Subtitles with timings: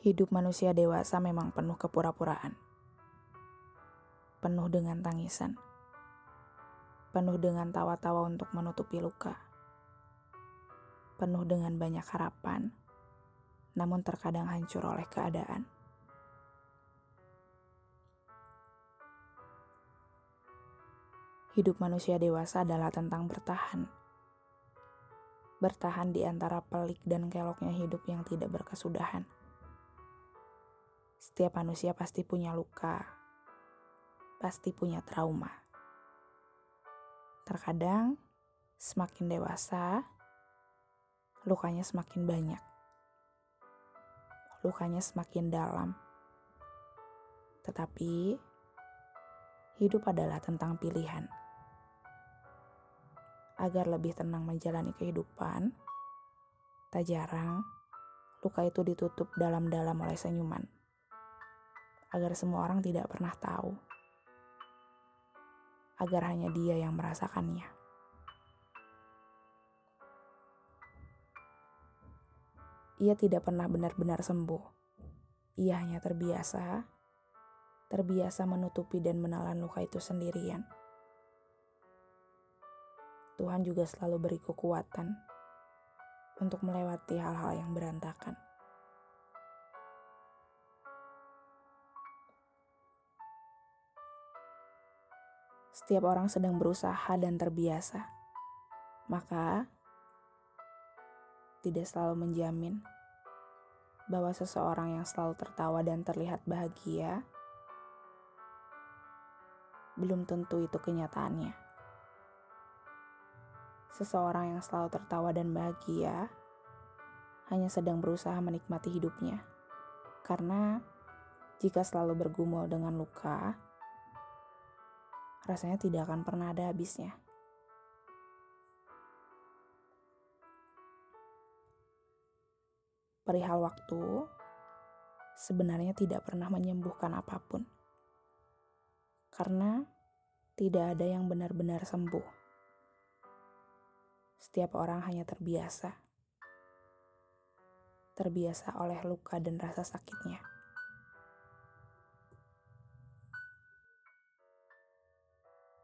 [0.00, 2.56] Hidup manusia dewasa memang penuh kepura-puraan.
[4.40, 5.60] Penuh dengan tangisan.
[7.12, 9.36] Penuh dengan tawa-tawa untuk menutupi luka.
[11.20, 12.72] Penuh dengan banyak harapan,
[13.76, 15.68] namun terkadang hancur oleh keadaan.
[21.52, 23.84] Hidup manusia dewasa adalah tentang bertahan.
[25.60, 29.28] Bertahan di antara pelik dan keloknya hidup yang tidak berkesudahan.
[31.20, 32.96] Setiap manusia pasti punya luka,
[34.40, 35.52] pasti punya trauma.
[37.44, 38.16] Terkadang,
[38.80, 40.00] semakin dewasa,
[41.44, 42.62] lukanya semakin banyak.
[44.64, 45.92] Lukanya semakin dalam.
[47.68, 48.40] Tetapi,
[49.76, 51.28] hidup adalah tentang pilihan.
[53.60, 55.76] Agar lebih tenang menjalani kehidupan,
[56.88, 57.60] tak jarang
[58.40, 60.79] luka itu ditutup dalam-dalam oleh senyuman
[62.10, 63.74] agar semua orang tidak pernah tahu,
[66.00, 67.66] agar hanya dia yang merasakannya.
[73.00, 74.60] Ia tidak pernah benar-benar sembuh.
[75.56, 76.84] Ia hanya terbiasa,
[77.88, 80.60] terbiasa menutupi dan menelan luka itu sendirian.
[83.40, 85.08] Tuhan juga selalu beri kekuatan
[86.44, 88.49] untuk melewati hal-hal yang berantakan.
[95.80, 98.04] Setiap orang sedang berusaha dan terbiasa,
[99.08, 99.64] maka
[101.64, 102.84] tidak selalu menjamin
[104.12, 107.24] bahwa seseorang yang selalu tertawa dan terlihat bahagia
[109.96, 111.56] belum tentu itu kenyataannya.
[113.96, 116.28] Seseorang yang selalu tertawa dan bahagia
[117.48, 119.40] hanya sedang berusaha menikmati hidupnya,
[120.28, 120.84] karena
[121.56, 123.69] jika selalu bergumul dengan luka,
[125.48, 127.16] rasanya tidak akan pernah ada habisnya.
[133.24, 134.26] Perihal waktu,
[135.38, 137.62] sebenarnya tidak pernah menyembuhkan apa pun.
[139.30, 139.86] Karena
[140.58, 142.26] tidak ada yang benar-benar sembuh.
[144.40, 145.94] Setiap orang hanya terbiasa.
[148.18, 150.59] Terbiasa oleh luka dan rasa sakitnya.